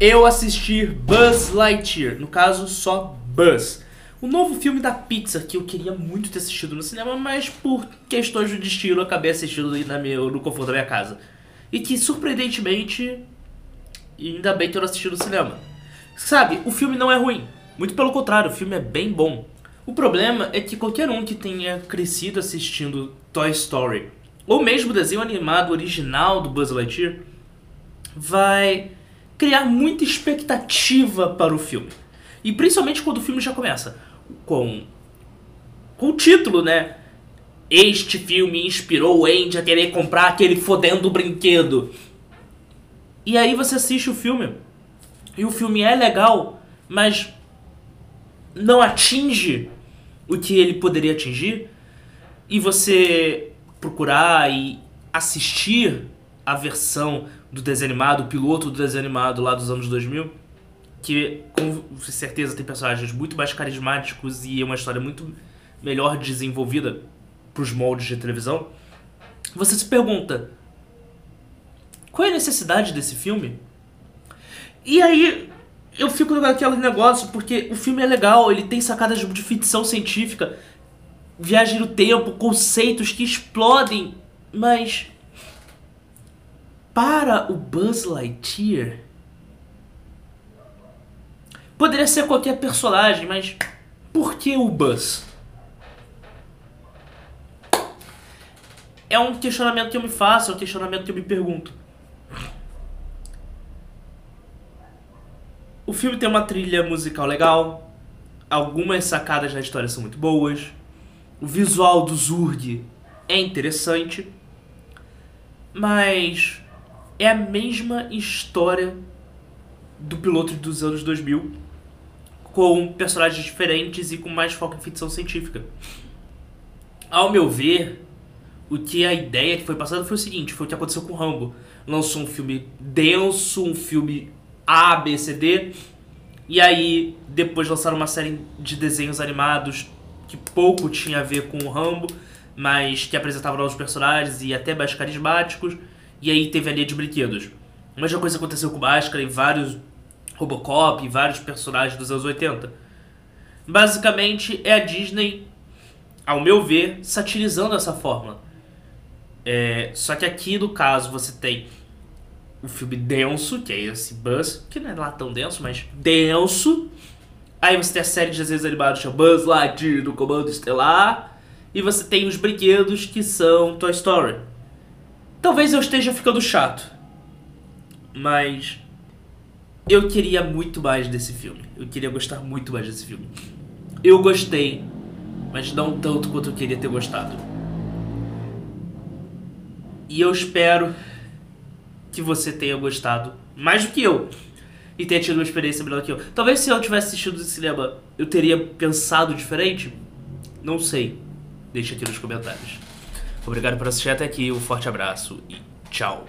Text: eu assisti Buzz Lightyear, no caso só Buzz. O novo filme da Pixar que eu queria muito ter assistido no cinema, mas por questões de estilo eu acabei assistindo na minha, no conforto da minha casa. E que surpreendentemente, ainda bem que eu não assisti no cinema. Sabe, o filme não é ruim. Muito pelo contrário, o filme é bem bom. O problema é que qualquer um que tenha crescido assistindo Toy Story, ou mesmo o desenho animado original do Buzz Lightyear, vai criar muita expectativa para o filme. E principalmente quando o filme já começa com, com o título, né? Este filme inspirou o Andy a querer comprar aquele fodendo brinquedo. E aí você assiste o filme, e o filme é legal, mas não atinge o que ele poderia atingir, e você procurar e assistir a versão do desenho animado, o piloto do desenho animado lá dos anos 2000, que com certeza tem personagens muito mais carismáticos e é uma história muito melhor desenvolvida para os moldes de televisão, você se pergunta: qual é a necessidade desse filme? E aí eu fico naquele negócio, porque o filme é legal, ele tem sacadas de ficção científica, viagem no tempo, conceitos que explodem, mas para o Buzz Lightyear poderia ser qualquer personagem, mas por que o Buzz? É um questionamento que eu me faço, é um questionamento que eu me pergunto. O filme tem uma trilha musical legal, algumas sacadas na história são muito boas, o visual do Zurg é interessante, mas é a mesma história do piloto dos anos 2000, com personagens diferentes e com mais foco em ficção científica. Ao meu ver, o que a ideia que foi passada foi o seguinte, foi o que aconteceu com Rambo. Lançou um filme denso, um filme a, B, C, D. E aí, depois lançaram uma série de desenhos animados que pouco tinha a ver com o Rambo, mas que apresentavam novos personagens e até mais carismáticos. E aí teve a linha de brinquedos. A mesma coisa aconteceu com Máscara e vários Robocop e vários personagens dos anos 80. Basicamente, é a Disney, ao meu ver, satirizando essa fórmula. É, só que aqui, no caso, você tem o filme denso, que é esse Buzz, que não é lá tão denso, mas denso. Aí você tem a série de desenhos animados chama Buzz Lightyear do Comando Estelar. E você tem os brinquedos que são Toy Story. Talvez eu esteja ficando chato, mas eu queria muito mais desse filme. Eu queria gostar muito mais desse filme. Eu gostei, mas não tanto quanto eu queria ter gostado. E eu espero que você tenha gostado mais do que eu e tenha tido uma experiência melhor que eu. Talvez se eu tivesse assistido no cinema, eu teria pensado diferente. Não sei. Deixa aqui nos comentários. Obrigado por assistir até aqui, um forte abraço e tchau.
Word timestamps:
eu 0.00 0.24
assisti 0.24 0.86
Buzz 0.86 1.50
Lightyear, 1.50 2.18
no 2.20 2.28
caso 2.28 2.68
só 2.68 3.16
Buzz. 3.26 3.84
O 4.20 4.26
novo 4.26 4.60
filme 4.60 4.80
da 4.80 4.92
Pixar 4.92 5.42
que 5.42 5.56
eu 5.56 5.64
queria 5.64 5.92
muito 5.92 6.30
ter 6.30 6.38
assistido 6.38 6.76
no 6.76 6.82
cinema, 6.82 7.16
mas 7.16 7.48
por 7.48 7.86
questões 8.08 8.50
de 8.50 8.66
estilo 8.66 9.00
eu 9.00 9.04
acabei 9.04 9.30
assistindo 9.32 9.76
na 9.86 9.98
minha, 9.98 10.18
no 10.18 10.40
conforto 10.40 10.66
da 10.66 10.72
minha 10.72 10.86
casa. 10.86 11.18
E 11.72 11.80
que 11.80 11.98
surpreendentemente, 11.98 13.18
ainda 14.18 14.54
bem 14.54 14.70
que 14.70 14.76
eu 14.76 14.80
não 14.80 14.88
assisti 14.88 15.08
no 15.08 15.16
cinema. 15.16 15.58
Sabe, 16.16 16.60
o 16.64 16.70
filme 16.70 16.96
não 16.96 17.10
é 17.10 17.16
ruim. 17.16 17.46
Muito 17.76 17.94
pelo 17.94 18.12
contrário, 18.12 18.50
o 18.50 18.54
filme 18.54 18.76
é 18.76 18.80
bem 18.80 19.12
bom. 19.12 19.46
O 19.84 19.94
problema 19.94 20.48
é 20.52 20.60
que 20.60 20.76
qualquer 20.76 21.10
um 21.10 21.24
que 21.24 21.34
tenha 21.34 21.78
crescido 21.78 22.38
assistindo 22.38 23.14
Toy 23.32 23.50
Story, 23.50 24.10
ou 24.46 24.62
mesmo 24.62 24.90
o 24.90 24.94
desenho 24.94 25.20
animado 25.20 25.70
original 25.70 26.40
do 26.40 26.50
Buzz 26.50 26.70
Lightyear, 26.70 27.16
vai 28.16 28.97
criar 29.38 29.64
muita 29.64 30.02
expectativa 30.02 31.28
para 31.28 31.54
o 31.54 31.58
filme. 31.58 31.88
E 32.42 32.52
principalmente 32.52 33.02
quando 33.02 33.18
o 33.18 33.22
filme 33.22 33.40
já 33.40 33.52
começa 33.52 33.96
com, 34.44 34.82
com 35.96 36.10
o 36.10 36.16
título, 36.16 36.62
né? 36.62 36.96
Este 37.70 38.18
filme 38.18 38.66
inspirou 38.66 39.20
o 39.20 39.26
Andy 39.26 39.56
a 39.56 39.62
querer 39.62 39.90
comprar 39.90 40.28
aquele 40.28 40.56
fodendo 40.56 41.08
brinquedo. 41.10 41.94
E 43.24 43.36
aí 43.36 43.54
você 43.54 43.76
assiste 43.76 44.10
o 44.10 44.14
filme, 44.14 44.54
e 45.36 45.44
o 45.44 45.50
filme 45.50 45.82
é 45.82 45.94
legal, 45.94 46.62
mas 46.88 47.28
não 48.54 48.80
atinge 48.80 49.68
o 50.26 50.38
que 50.38 50.58
ele 50.58 50.74
poderia 50.74 51.12
atingir, 51.12 51.68
e 52.48 52.58
você 52.58 53.52
procurar 53.80 54.50
e 54.50 54.78
assistir 55.12 56.06
a 56.44 56.54
versão 56.54 57.26
do 57.50 57.62
desenho 57.62 57.90
animado, 57.90 58.24
o 58.24 58.26
piloto 58.26 58.70
do 58.70 58.76
desenho 58.76 59.04
animado 59.04 59.42
lá 59.42 59.54
dos 59.54 59.70
anos 59.70 59.88
2000, 59.88 60.30
que 61.02 61.42
com 61.52 61.98
certeza 62.00 62.54
tem 62.54 62.64
personagens 62.64 63.12
muito 63.12 63.36
mais 63.36 63.52
carismáticos 63.52 64.44
e 64.44 64.60
é 64.60 64.64
uma 64.64 64.74
história 64.74 65.00
muito 65.00 65.34
melhor 65.82 66.18
desenvolvida 66.18 67.02
para 67.54 67.62
os 67.62 67.72
moldes 67.72 68.06
de 68.06 68.16
televisão, 68.16 68.68
você 69.54 69.74
se 69.74 69.84
pergunta: 69.84 70.50
qual 72.12 72.26
é 72.26 72.30
a 72.30 72.34
necessidade 72.34 72.92
desse 72.92 73.14
filme? 73.14 73.58
E 74.84 75.00
aí 75.02 75.50
eu 75.98 76.08
fico 76.10 76.34
naquele 76.34 76.76
negócio, 76.76 77.28
porque 77.28 77.68
o 77.70 77.74
filme 77.74 78.02
é 78.02 78.06
legal, 78.06 78.50
ele 78.50 78.64
tem 78.64 78.80
sacadas 78.80 79.18
de 79.18 79.42
ficção 79.42 79.84
científica, 79.84 80.58
viagem 81.38 81.80
no 81.80 81.88
tempo, 81.88 82.32
conceitos 82.32 83.12
que 83.12 83.24
explodem, 83.24 84.14
mas 84.52 85.10
para 86.98 87.48
o 87.48 87.54
Buzz 87.54 88.02
Lightyear 88.02 88.98
poderia 91.78 92.08
ser 92.08 92.26
qualquer 92.26 92.58
personagem, 92.58 93.24
mas 93.24 93.54
por 94.12 94.34
que 94.34 94.56
o 94.56 94.68
Buzz? 94.68 95.24
É 99.08 99.16
um 99.16 99.38
questionamento 99.38 99.92
que 99.92 99.96
eu 99.96 100.02
me 100.02 100.08
faço, 100.08 100.50
é 100.50 100.54
um 100.56 100.58
questionamento 100.58 101.04
que 101.04 101.12
eu 101.12 101.14
me 101.14 101.22
pergunto. 101.22 101.72
O 105.86 105.92
filme 105.92 106.18
tem 106.18 106.28
uma 106.28 106.42
trilha 106.42 106.82
musical 106.82 107.26
legal, 107.26 107.92
algumas 108.50 109.04
sacadas 109.04 109.54
na 109.54 109.60
história 109.60 109.88
são 109.88 110.02
muito 110.02 110.18
boas, 110.18 110.72
o 111.40 111.46
visual 111.46 112.04
do 112.04 112.16
Zurg 112.16 112.84
é 113.28 113.38
interessante, 113.38 114.28
mas 115.72 116.60
é 117.18 117.28
a 117.28 117.34
mesma 117.34 118.08
história 118.10 118.96
do 119.98 120.16
piloto 120.16 120.54
dos 120.54 120.84
anos 120.84 121.02
2000, 121.02 121.52
com 122.44 122.92
personagens 122.92 123.44
diferentes 123.44 124.12
e 124.12 124.18
com 124.18 124.28
mais 124.28 124.52
foco 124.52 124.76
em 124.76 124.80
ficção 124.80 125.10
científica. 125.10 125.64
Ao 127.10 127.32
meu 127.32 127.48
ver, 127.48 128.04
o 128.70 128.78
que 128.78 129.04
a 129.04 129.12
ideia 129.12 129.56
que 129.56 129.64
foi 129.64 129.74
passada 129.74 130.04
foi 130.04 130.14
o 130.14 130.18
seguinte, 130.18 130.52
foi 130.52 130.66
o 130.66 130.68
que 130.68 130.74
aconteceu 130.74 131.02
com 131.02 131.14
Rambo. 131.14 131.54
Lançou 131.86 132.22
um 132.22 132.26
filme 132.26 132.68
denso, 132.78 133.64
um 133.64 133.74
filme 133.74 134.30
a, 134.66 134.96
B, 134.96 135.16
C, 135.16 135.32
D. 135.32 135.72
E 136.48 136.60
aí, 136.60 137.16
depois 137.28 137.68
lançaram 137.68 137.96
uma 137.96 138.06
série 138.06 138.40
de 138.58 138.76
desenhos 138.76 139.20
animados 139.20 139.90
que 140.28 140.36
pouco 140.36 140.88
tinha 140.90 141.20
a 141.20 141.22
ver 141.22 141.48
com 141.48 141.58
o 141.58 141.70
Rambo, 141.70 142.06
mas 142.54 143.06
que 143.06 143.16
apresentavam 143.16 143.58
novos 143.58 143.74
personagens 143.74 144.42
e 144.42 144.52
até 144.52 144.74
mais 144.74 144.94
carismáticos. 144.94 145.76
E 146.20 146.30
aí 146.30 146.50
teve 146.50 146.70
a 146.70 146.72
linha 146.72 146.86
de 146.86 146.94
brinquedos. 146.94 147.50
A 147.96 148.00
mesma 148.00 148.20
coisa 148.20 148.36
aconteceu 148.36 148.70
com 148.70 148.78
Máscara 148.78 149.22
e 149.22 149.26
vários 149.26 149.76
Robocop 150.36 151.04
e 151.04 151.08
vários 151.08 151.40
personagens 151.40 151.98
dos 151.98 152.10
anos 152.10 152.24
80. 152.24 152.72
Basicamente, 153.66 154.60
é 154.64 154.74
a 154.74 154.78
Disney, 154.84 155.46
ao 156.24 156.40
meu 156.40 156.62
ver, 156.64 157.00
satirizando 157.02 157.74
essa 157.74 157.92
fórmula. 157.92 158.40
É, 159.44 159.90
só 159.94 160.14
que 160.14 160.24
aqui, 160.24 160.58
no 160.58 160.70
caso, 160.70 161.10
você 161.10 161.32
tem 161.32 161.66
o 162.62 162.68
filme 162.68 162.96
denso, 162.96 163.62
que 163.62 163.72
é 163.72 163.80
esse 163.80 164.14
Buzz, 164.14 164.66
que 164.70 164.80
não 164.80 164.90
é 164.90 164.94
lá 164.94 165.10
tão 165.10 165.32
denso, 165.32 165.62
mas 165.62 165.84
denso. 165.92 166.88
Aí 167.60 167.76
você 167.76 167.92
tem 167.92 168.02
a 168.02 168.04
série 168.04 168.30
de 168.30 168.38
desenhos 168.38 168.64
animados 168.64 169.00
chama 169.00 169.16
Buzz 169.16 169.44
Lightyear 169.44 170.02
do 170.02 170.12
Comando 170.12 170.48
Estelar. 170.48 171.38
E 171.74 171.82
você 171.82 172.04
tem 172.04 172.26
os 172.26 172.36
brinquedos 172.36 173.06
que 173.06 173.22
são 173.22 173.76
Toy 173.76 173.90
Story. 173.90 174.36
Talvez 175.48 175.72
eu 175.72 175.80
esteja 175.80 176.12
ficando 176.12 176.42
chato, 176.42 176.92
mas 178.12 178.78
eu 179.88 180.06
queria 180.06 180.44
muito 180.44 180.82
mais 180.82 181.08
desse 181.08 181.32
filme. 181.32 181.62
Eu 181.74 181.86
queria 181.86 182.10
gostar 182.10 182.40
muito 182.40 182.70
mais 182.70 182.86
desse 182.86 183.06
filme. 183.06 183.26
Eu 184.04 184.20
gostei, 184.20 184.84
mas 185.50 185.72
não 185.72 185.98
tanto 185.98 186.28
quanto 186.28 186.50
eu 186.50 186.54
queria 186.54 186.76
ter 186.76 186.88
gostado. 186.88 187.34
E 190.06 190.20
eu 190.20 190.30
espero 190.30 190.94
que 192.12 192.20
você 192.20 192.52
tenha 192.52 192.76
gostado 192.76 193.32
mais 193.56 193.86
do 193.86 193.92
que 193.92 194.02
eu 194.02 194.28
e 194.98 195.06
tenha 195.06 195.18
tido 195.18 195.36
uma 195.36 195.44
experiência 195.44 195.82
melhor 195.82 196.02
que 196.02 196.12
eu. 196.12 196.20
Talvez 196.34 196.60
se 196.60 196.68
eu 196.68 196.78
tivesse 196.78 197.06
assistido 197.06 197.38
no 197.38 197.44
cinema, 197.44 197.96
eu 198.18 198.26
teria 198.26 198.58
pensado 198.58 199.34
diferente. 199.34 199.94
Não 200.62 200.78
sei. 200.78 201.18
Deixa 201.72 201.94
aqui 201.94 202.06
nos 202.06 202.18
comentários. 202.18 202.87
Obrigado 203.48 203.78
por 203.78 203.88
assistir 203.88 204.10
até 204.10 204.26
aqui, 204.26 204.52
um 204.52 204.60
forte 204.60 204.90
abraço 204.90 205.42
e 205.48 205.56
tchau. 205.90 206.26